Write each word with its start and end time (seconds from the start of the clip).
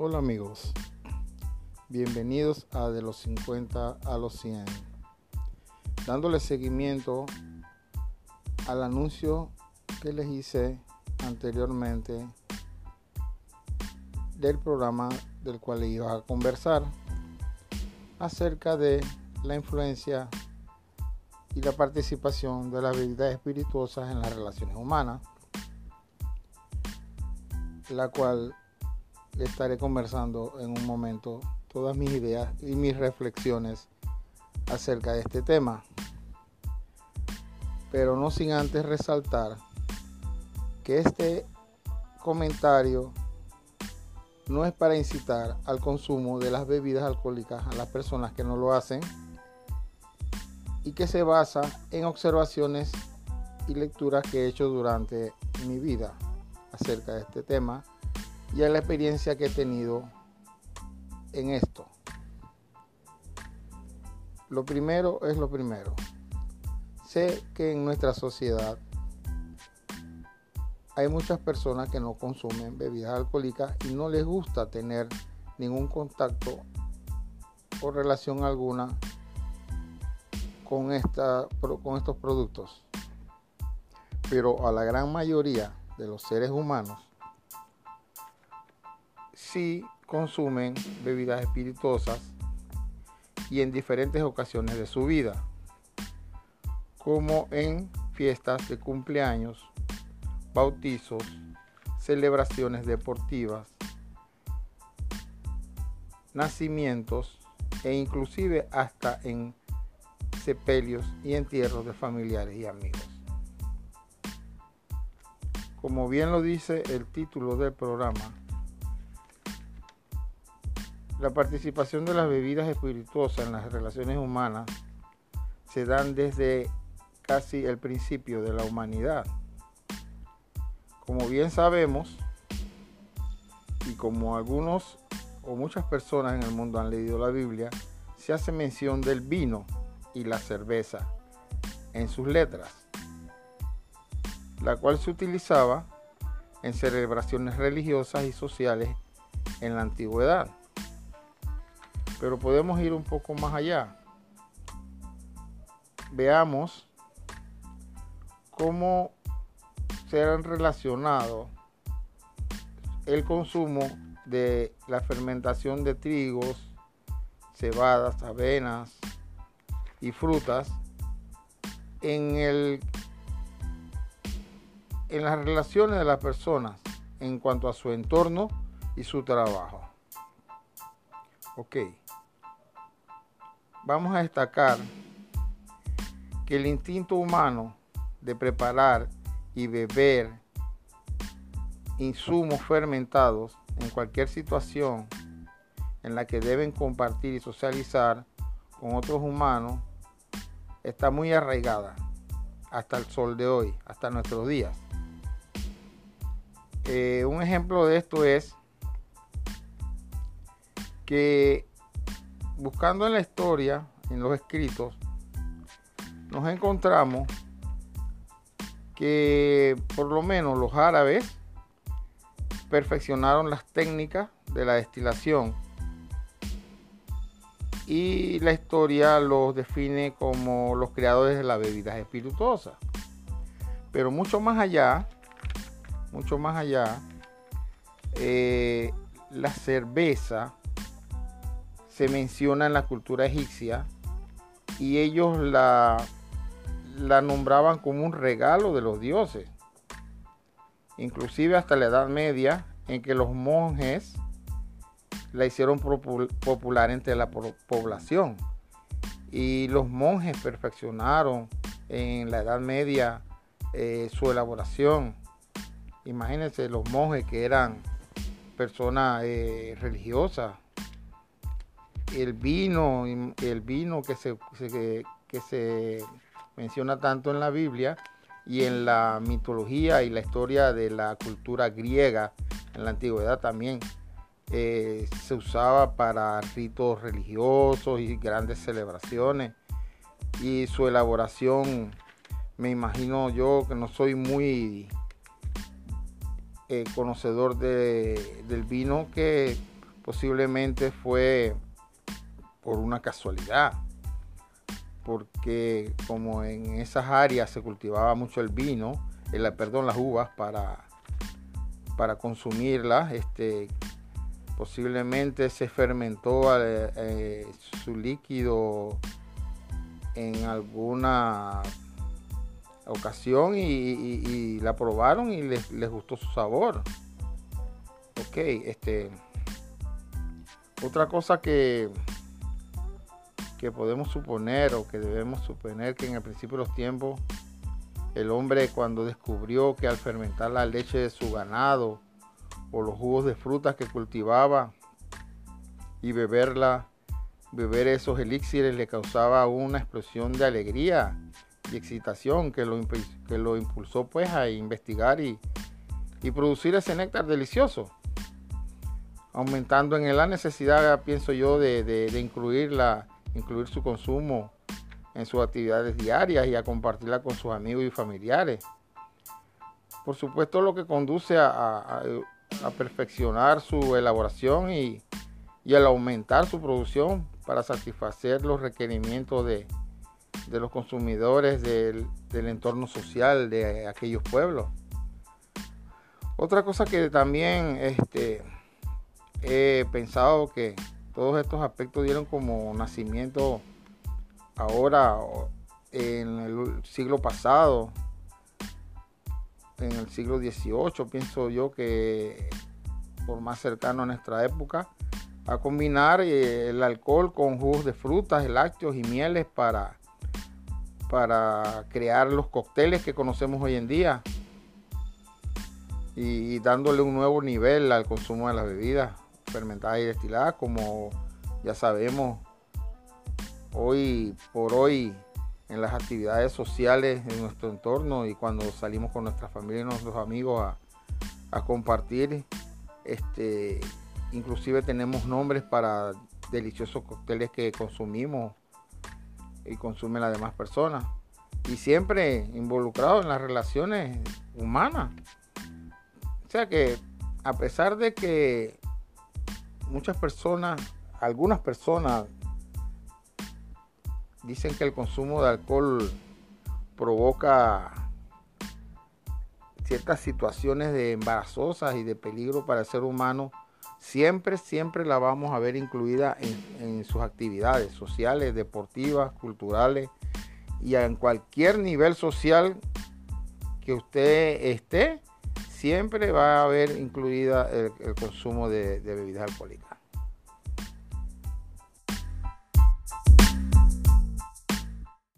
Hola 0.00 0.18
amigos, 0.18 0.72
bienvenidos 1.88 2.68
a 2.70 2.88
De 2.88 3.02
los 3.02 3.16
50 3.16 3.98
a 4.04 4.16
los 4.16 4.34
100. 4.34 4.64
Dándole 6.06 6.38
seguimiento 6.38 7.26
al 8.68 8.84
anuncio 8.84 9.50
que 10.00 10.12
les 10.12 10.28
hice 10.28 10.80
anteriormente 11.26 12.28
del 14.36 14.60
programa 14.60 15.08
del 15.42 15.58
cual 15.58 15.82
iba 15.82 16.14
a 16.14 16.22
conversar 16.22 16.84
acerca 18.20 18.76
de 18.76 19.04
la 19.42 19.56
influencia 19.56 20.28
y 21.56 21.60
la 21.60 21.72
participación 21.72 22.70
de 22.70 22.82
las 22.82 22.96
bebidas 22.96 23.32
espirituosas 23.32 24.12
en 24.12 24.20
las 24.20 24.32
relaciones 24.32 24.76
humanas, 24.76 25.20
la 27.90 28.10
cual 28.10 28.54
estaré 29.44 29.78
conversando 29.78 30.54
en 30.60 30.70
un 30.70 30.86
momento 30.86 31.40
todas 31.72 31.96
mis 31.96 32.10
ideas 32.10 32.52
y 32.60 32.74
mis 32.74 32.96
reflexiones 32.96 33.88
acerca 34.70 35.12
de 35.12 35.20
este 35.20 35.42
tema. 35.42 35.84
Pero 37.90 38.16
no 38.16 38.30
sin 38.30 38.52
antes 38.52 38.84
resaltar 38.84 39.56
que 40.82 40.98
este 40.98 41.46
comentario 42.22 43.12
no 44.48 44.64
es 44.64 44.72
para 44.72 44.96
incitar 44.96 45.56
al 45.64 45.80
consumo 45.80 46.38
de 46.38 46.50
las 46.50 46.66
bebidas 46.66 47.04
alcohólicas 47.04 47.66
a 47.66 47.74
las 47.74 47.88
personas 47.88 48.32
que 48.32 48.44
no 48.44 48.56
lo 48.56 48.72
hacen 48.72 49.00
y 50.84 50.92
que 50.92 51.06
se 51.06 51.22
basa 51.22 51.60
en 51.90 52.04
observaciones 52.04 52.90
y 53.66 53.74
lecturas 53.74 54.22
que 54.30 54.44
he 54.44 54.46
hecho 54.46 54.68
durante 54.68 55.34
mi 55.66 55.78
vida 55.78 56.14
acerca 56.72 57.14
de 57.14 57.20
este 57.20 57.42
tema 57.42 57.84
y 58.54 58.62
a 58.62 58.68
la 58.68 58.78
experiencia 58.78 59.36
que 59.36 59.46
he 59.46 59.50
tenido 59.50 60.08
en 61.32 61.50
esto. 61.50 61.86
Lo 64.48 64.64
primero 64.64 65.20
es 65.26 65.36
lo 65.36 65.50
primero. 65.50 65.94
Sé 67.06 67.42
que 67.54 67.72
en 67.72 67.84
nuestra 67.84 68.14
sociedad 68.14 68.78
hay 70.96 71.08
muchas 71.08 71.38
personas 71.38 71.90
que 71.90 72.00
no 72.00 72.14
consumen 72.14 72.76
bebidas 72.76 73.14
alcohólicas 73.14 73.76
y 73.88 73.94
no 73.94 74.08
les 74.08 74.24
gusta 74.24 74.70
tener 74.70 75.08
ningún 75.58 75.86
contacto 75.86 76.60
o 77.80 77.90
relación 77.90 78.42
alguna 78.42 78.88
con, 80.68 80.92
esta, 80.92 81.46
con 81.60 81.96
estos 81.96 82.16
productos. 82.16 82.82
Pero 84.28 84.66
a 84.66 84.72
la 84.72 84.84
gran 84.84 85.12
mayoría 85.12 85.72
de 85.96 86.06
los 86.06 86.22
seres 86.22 86.50
humanos 86.50 87.07
sí 89.52 89.82
consumen 90.06 90.74
bebidas 91.04 91.40
espirituosas 91.40 92.20
y 93.50 93.62
en 93.62 93.72
diferentes 93.72 94.22
ocasiones 94.22 94.76
de 94.76 94.86
su 94.86 95.06
vida, 95.06 95.42
como 96.98 97.48
en 97.50 97.90
fiestas 98.12 98.68
de 98.68 98.78
cumpleaños, 98.78 99.64
bautizos, 100.52 101.22
celebraciones 101.98 102.84
deportivas, 102.84 103.68
nacimientos 106.34 107.38
e 107.84 107.94
inclusive 107.94 108.68
hasta 108.70 109.18
en 109.22 109.54
sepelios 110.42 111.06
y 111.24 111.34
entierros 111.34 111.86
de 111.86 111.94
familiares 111.94 112.56
y 112.56 112.66
amigos. 112.66 113.08
Como 115.80 116.08
bien 116.08 116.32
lo 116.32 116.42
dice 116.42 116.82
el 116.90 117.06
título 117.06 117.56
del 117.56 117.72
programa, 117.72 118.34
la 121.20 121.30
participación 121.30 122.04
de 122.04 122.14
las 122.14 122.28
bebidas 122.28 122.68
espirituosas 122.68 123.46
en 123.46 123.52
las 123.52 123.72
relaciones 123.72 124.18
humanas 124.18 124.66
se 125.72 125.84
dan 125.84 126.14
desde 126.14 126.70
casi 127.22 127.64
el 127.64 127.78
principio 127.78 128.42
de 128.42 128.52
la 128.52 128.62
humanidad. 128.62 129.26
Como 131.04 131.26
bien 131.28 131.50
sabemos, 131.50 132.16
y 133.86 133.94
como 133.94 134.36
algunos 134.36 134.98
o 135.42 135.56
muchas 135.56 135.84
personas 135.84 136.34
en 136.34 136.42
el 136.42 136.50
mundo 136.50 136.78
han 136.78 136.90
leído 136.90 137.18
la 137.18 137.28
Biblia, 137.28 137.70
se 138.16 138.32
hace 138.32 138.52
mención 138.52 139.00
del 139.00 139.20
vino 139.20 139.66
y 140.14 140.24
la 140.24 140.38
cerveza 140.38 141.08
en 141.94 142.08
sus 142.08 142.28
letras, 142.28 142.70
la 144.62 144.76
cual 144.76 144.98
se 144.98 145.10
utilizaba 145.10 145.86
en 146.62 146.74
celebraciones 146.74 147.56
religiosas 147.56 148.24
y 148.24 148.32
sociales 148.32 148.90
en 149.60 149.74
la 149.74 149.82
antigüedad. 149.82 150.48
Pero 152.20 152.38
podemos 152.38 152.80
ir 152.80 152.92
un 152.92 153.04
poco 153.04 153.34
más 153.34 153.54
allá. 153.54 153.96
Veamos 156.12 156.88
cómo 158.50 159.12
se 160.08 160.22
han 160.22 160.42
relacionado 160.42 161.48
el 163.06 163.24
consumo 163.24 163.88
de 164.24 164.74
la 164.88 165.00
fermentación 165.00 165.84
de 165.84 165.94
trigos, 165.94 166.70
cebadas, 167.54 168.22
avenas 168.22 168.98
y 170.00 170.12
frutas 170.12 170.70
en, 172.00 172.36
el, 172.36 172.80
en 175.08 175.24
las 175.24 175.38
relaciones 175.44 175.98
de 175.98 176.04
las 176.04 176.18
personas 176.18 176.80
en 177.20 177.38
cuanto 177.38 177.68
a 177.68 177.72
su 177.72 177.92
entorno 177.92 178.48
y 178.96 179.04
su 179.04 179.22
trabajo. 179.22 179.82
Ok 181.56 181.76
vamos 183.88 184.14
a 184.14 184.18
destacar 184.18 184.76
que 186.44 186.56
el 186.56 186.66
instinto 186.66 187.14
humano 187.14 187.74
de 188.20 188.36
preparar 188.36 189.08
y 189.54 189.66
beber 189.66 190.30
insumos 191.96 192.60
fermentados 192.60 193.56
en 193.78 193.88
cualquier 193.88 194.28
situación 194.28 195.06
en 196.02 196.14
la 196.14 196.26
que 196.26 196.38
deben 196.38 196.70
compartir 196.70 197.32
y 197.32 197.40
socializar 197.40 198.26
con 198.78 198.94
otros 198.94 199.22
humanos 199.22 199.80
está 200.82 201.10
muy 201.10 201.32
arraigada 201.32 201.96
hasta 202.70 202.98
el 202.98 203.06
sol 203.06 203.38
de 203.38 203.46
hoy, 203.46 203.74
hasta 203.86 204.10
nuestros 204.10 204.46
días. 204.46 204.76
Eh, 206.84 207.24
un 207.24 207.40
ejemplo 207.40 207.86
de 207.86 207.96
esto 207.96 208.22
es 208.26 208.54
que 211.06 211.66
buscando 212.58 213.06
en 213.06 213.14
la 213.14 213.20
historia, 213.20 213.86
en 214.10 214.20
los 214.20 214.34
escritos, 214.34 214.94
nos 216.30 216.46
encontramos 216.48 217.26
que 218.94 219.80
por 219.94 220.06
lo 220.06 220.22
menos 220.22 220.58
los 220.58 220.74
árabes 220.74 221.36
perfeccionaron 222.68 223.48
las 223.48 223.64
técnicas 223.64 224.28
de 224.52 224.64
la 224.64 224.74
destilación 224.74 225.54
y 227.86 228.40
la 228.40 228.52
historia 228.52 229.18
los 229.20 229.54
define 229.54 230.14
como 230.18 230.74
los 230.74 230.90
creadores 230.90 231.38
de 231.38 231.44
las 231.44 231.58
bebidas 231.58 231.96
espirituosas. 231.96 232.74
Pero 233.92 234.10
mucho 234.10 234.40
más 234.40 234.58
allá, 234.58 235.08
mucho 236.12 236.36
más 236.36 236.56
allá, 236.56 237.00
eh, 238.16 238.92
la 239.30 239.50
cerveza 239.50 240.54
se 241.98 242.08
menciona 242.08 242.66
en 242.66 242.74
la 242.74 242.86
cultura 242.86 243.26
egipcia 243.26 243.84
y 244.78 244.98
ellos 244.98 245.36
la, 245.36 245.96
la 246.96 247.22
nombraban 247.22 247.78
como 247.78 248.04
un 248.04 248.12
regalo 248.12 248.72
de 248.72 248.82
los 248.82 249.00
dioses. 249.00 249.50
Inclusive 250.96 251.56
hasta 251.56 251.74
la 251.74 251.86
Edad 251.86 252.06
Media, 252.06 252.66
en 252.86 253.02
que 253.02 253.16
los 253.16 253.34
monjes 253.34 254.14
la 255.32 255.44
hicieron 255.44 255.80
popular 255.80 256.92
entre 256.92 257.16
la 257.16 257.30
población. 257.30 258.36
Y 259.32 259.66
los 259.66 259.88
monjes 259.88 260.38
perfeccionaron 260.40 261.48
en 261.88 262.30
la 262.30 262.42
Edad 262.42 262.60
Media 262.60 263.22
eh, 263.72 264.08
su 264.12 264.30
elaboración. 264.30 265.16
Imagínense 266.04 266.68
los 266.68 266.88
monjes 266.90 267.24
que 267.24 267.44
eran 267.44 267.78
personas 268.56 269.24
eh, 269.24 269.76
religiosas, 269.80 270.52
el 272.16 272.32
vino, 272.32 273.06
el 273.06 273.60
vino 273.60 274.02
que 274.02 274.14
se, 274.16 274.36
que 274.56 275.40
se 275.40 276.04
menciona 276.56 276.98
tanto 276.98 277.30
en 277.30 277.40
la 277.40 277.50
Biblia 277.50 277.96
y 278.46 278.64
en 278.64 278.84
la 278.84 279.20
mitología 279.24 280.02
y 280.02 280.10
la 280.10 280.20
historia 280.20 280.72
de 280.72 280.90
la 280.90 281.16
cultura 281.16 281.68
griega 281.70 282.32
en 282.74 282.84
la 282.84 282.90
antigüedad 282.90 283.40
también 283.40 283.80
eh, 284.50 285.06
se 285.22 285.34
usaba 285.34 285.94
para 285.94 286.40
ritos 286.40 287.02
religiosos 287.02 288.00
y 288.00 288.16
grandes 288.16 288.58
celebraciones. 288.58 289.52
Y 290.42 290.66
su 290.68 290.88
elaboración 290.88 291.90
me 292.56 292.70
imagino 292.70 293.28
yo 293.28 293.66
que 293.68 293.74
no 293.74 293.88
soy 293.88 294.14
muy 294.14 294.88
eh, 296.68 296.84
conocedor 296.94 297.58
de, 297.58 298.42
del 298.48 298.62
vino 298.62 299.08
que 299.14 299.56
posiblemente 300.02 300.90
fue 300.90 301.54
por 302.68 302.80
una 302.80 303.00
casualidad, 303.00 303.72
porque 305.02 305.94
como 306.06 306.44
en 306.44 306.74
esas 306.74 307.06
áreas 307.06 307.48
se 307.48 307.62
cultivaba 307.62 308.14
mucho 308.14 308.42
el 308.42 308.50
vino, 308.50 309.08
el, 309.32 309.50
perdón, 309.54 309.86
las 309.86 309.96
uvas 309.96 310.28
para, 310.36 310.84
para 311.96 312.16
consumirlas, 312.16 313.10
este, 313.12 313.68
posiblemente 314.58 315.48
se 315.48 315.66
fermentó 315.66 316.54
eh, 316.62 316.92
eh, 316.94 317.46
su 317.82 317.96
líquido 317.96 318.98
en 320.14 320.44
alguna 320.44 321.62
ocasión 322.84 323.54
y, 323.56 324.60
la 324.60 324.76
probaron 324.76 325.32
y 325.32 325.40
les, 325.40 325.72
les, 325.72 325.88
gustó 325.88 326.18
su 326.18 326.30
sabor. 326.32 326.82
Ok, 328.20 328.36
este. 328.36 329.10
Otra 330.84 331.08
cosa 331.08 331.40
que, 331.40 331.90
que 333.58 333.70
podemos 333.70 334.08
suponer 334.10 334.74
o 334.74 334.86
que 334.88 334.98
debemos 334.98 335.44
suponer 335.44 335.94
que 335.94 336.06
en 336.06 336.14
el 336.14 336.22
principio 336.22 336.56
de 336.56 336.64
los 336.64 336.74
tiempos 336.74 337.20
el 338.14 338.30
hombre 338.30 338.68
cuando 338.68 339.04
descubrió 339.04 339.76
que 339.76 339.86
al 339.86 339.96
fermentar 339.96 340.50
la 340.50 340.66
leche 340.66 340.98
de 340.98 341.10
su 341.10 341.32
ganado 341.32 342.00
o 342.70 342.82
los 342.82 342.96
jugos 342.96 343.24
de 343.24 343.34
frutas 343.34 343.76
que 343.76 343.86
cultivaba 343.86 344.72
y 346.02 346.12
beberla, 346.12 346.88
beber 347.52 347.88
esos 347.88 348.18
elixires 348.18 348.74
le 348.74 348.86
causaba 348.86 349.46
una 349.46 349.78
explosión 349.78 350.32
de 350.32 350.44
alegría 350.44 351.16
y 351.72 351.76
excitación 351.76 352.52
que 352.52 352.64
lo, 352.64 352.80
que 353.26 353.38
lo 353.38 353.56
impulsó 353.56 354.06
pues 354.06 354.30
a 354.30 354.48
investigar 354.48 355.20
y, 355.20 355.38
producir 356.34 356.74
ese 356.74 356.94
néctar 356.94 357.26
delicioso, 357.26 357.90
aumentando 359.32 359.96
en 359.96 360.04
él 360.04 360.16
la 360.16 360.26
necesidad, 360.26 361.02
pienso 361.02 361.32
yo, 361.32 361.58
de, 361.58 361.84
de, 361.84 362.20
incluir, 362.20 362.72
incluir 363.34 363.68
su 363.68 363.82
consumo 363.82 364.52
en 365.14 365.26
sus 365.26 365.42
actividades 365.42 365.96
diarias 365.96 366.46
y 366.46 366.54
a 366.54 366.62
compartirla 366.62 367.22
con 367.22 367.34
sus 367.34 367.52
amigos 367.52 367.84
y 367.84 367.90
familiares. 367.90 368.64
Por 370.04 370.14
supuesto, 370.14 370.60
lo 370.60 370.74
que 370.74 370.86
conduce 370.86 371.36
a, 371.36 372.02
perfeccionar 372.76 373.60
su 373.60 373.96
elaboración 373.96 374.72
y, 374.72 375.02
al 375.74 375.86
aumentar 375.86 376.46
su 376.46 376.60
producción 376.60 377.28
para 377.44 377.62
satisfacer 377.62 378.44
los 378.44 378.60
requerimientos 378.60 379.44
de, 379.44 379.66
de 380.46 380.60
los 380.60 380.70
consumidores 380.70 381.62
del, 381.62 382.06
entorno 382.32 382.86
social 382.86 383.50
de 383.50 383.86
aquellos 383.86 384.22
pueblos. 384.22 384.66
Otra 386.36 386.62
cosa 386.62 386.84
que 386.84 387.10
también 387.10 387.76
este, 387.80 388.42
he 389.42 389.84
pensado 389.90 390.48
que 390.48 390.76
todos 391.18 391.40
estos 391.40 391.60
aspectos 391.62 392.04
dieron 392.04 392.26
como 392.26 392.72
nacimiento 392.74 393.60
ahora 394.54 395.16
en 395.90 396.38
el 396.38 396.84
siglo 396.84 397.18
pasado, 397.18 397.90
en 399.78 399.90
el 399.90 400.08
siglo 400.10 400.38
XVIII, 400.38 401.10
pienso 401.10 401.50
yo 401.50 401.72
que 401.72 402.48
por 403.26 403.40
más 403.40 403.58
cercano 403.58 404.04
a 404.04 404.06
nuestra 404.06 404.44
época, 404.44 404.90
a 405.44 405.58
combinar 405.58 406.20
eh, 406.20 406.68
el 406.68 406.84
alcohol 406.84 407.32
con 407.32 407.58
jugos 407.58 407.84
de 407.84 407.94
frutas, 407.94 408.48
lácteos 408.48 408.94
y 408.94 409.02
mieles 409.02 409.44
para 409.44 409.98
para 411.10 411.86
crear 411.88 412.30
los 412.30 412.46
cócteles 412.46 413.02
que 413.02 413.12
conocemos 413.12 413.60
hoy 413.60 413.74
en 413.74 413.88
día 413.88 414.22
y 416.14 416.60
dándole 416.60 417.02
un 417.02 417.14
nuevo 417.14 417.42
nivel 417.42 417.90
al 417.90 418.06
consumo 418.06 418.46
de 418.46 418.54
las 418.54 418.66
bebidas 418.66 419.27
fermentadas 419.48 419.98
y 420.00 420.04
destiladas 420.04 420.54
como 420.54 421.10
ya 421.64 421.74
sabemos 421.74 422.38
hoy 423.72 424.36
por 424.52 424.72
hoy 424.72 425.14
en 425.68 425.80
las 425.80 425.92
actividades 425.92 426.52
sociales 426.52 427.24
de 427.26 427.36
nuestro 427.36 427.68
entorno 427.70 428.26
y 428.26 428.34
cuando 428.34 428.64
salimos 428.72 429.12
con 429.12 429.24
nuestra 429.24 429.48
familia 429.48 429.82
y 429.82 429.84
nuestros 429.84 430.16
amigos 430.16 430.62
a, 430.62 430.78
a 431.50 431.64
compartir 431.64 432.44
este 433.04 433.80
inclusive 434.32 434.82
tenemos 434.82 435.26
nombres 435.26 435.62
para 435.62 436.12
deliciosos 436.50 437.02
cócteles 437.04 437.50
que 437.50 437.72
consumimos 437.72 438.52
y 439.64 439.76
consumen 439.76 440.22
las 440.22 440.32
demás 440.32 440.54
personas. 440.54 441.04
Y 441.68 441.76
siempre 441.76 442.48
involucrado 442.54 443.20
en 443.20 443.28
las 443.28 443.40
relaciones 443.40 444.18
humanas. 444.54 445.10
O 446.46 446.50
sea 446.50 446.68
que 446.68 446.96
a 447.44 447.52
pesar 447.54 447.96
de 447.96 448.14
que 448.14 448.77
muchas 449.90 450.16
personas, 450.16 450.80
algunas 451.20 451.58
personas 451.60 452.24
dicen 454.42 454.74
que 454.74 454.84
el 454.84 454.92
consumo 454.92 455.42
de 455.42 455.50
alcohol 455.50 456.10
provoca 456.96 458.10
ciertas 459.84 460.20
situaciones 460.20 460.92
de 460.92 461.12
embarazosas 461.12 461.96
y 461.96 462.02
de 462.02 462.14
peligro 462.14 462.66
para 462.66 462.80
el 462.80 462.86
ser 462.86 463.02
humano, 463.04 463.50
siempre, 463.98 464.58
siempre 464.58 465.06
la 465.06 465.18
vamos 465.18 465.52
a 465.52 465.58
ver 465.58 465.76
incluida 465.76 466.36
en, 466.40 467.04
sus 467.04 467.22
actividades 467.22 467.92
sociales, 467.92 468.54
deportivas, 468.54 469.32
culturales 469.32 470.10
y 470.82 470.94
en 470.94 471.16
cualquier 471.16 471.78
nivel 471.78 472.14
social 472.14 472.76
que 473.80 473.94
usted 473.94 474.66
esté, 474.66 475.22
siempre 475.78 476.32
va 476.32 476.58
a 476.58 476.64
haber 476.64 476.90
incluida 476.98 477.70
el, 477.70 478.14
consumo 478.16 478.68
de 478.68 478.98
bebidas 478.98 479.48
alcohólicas. 479.48 479.87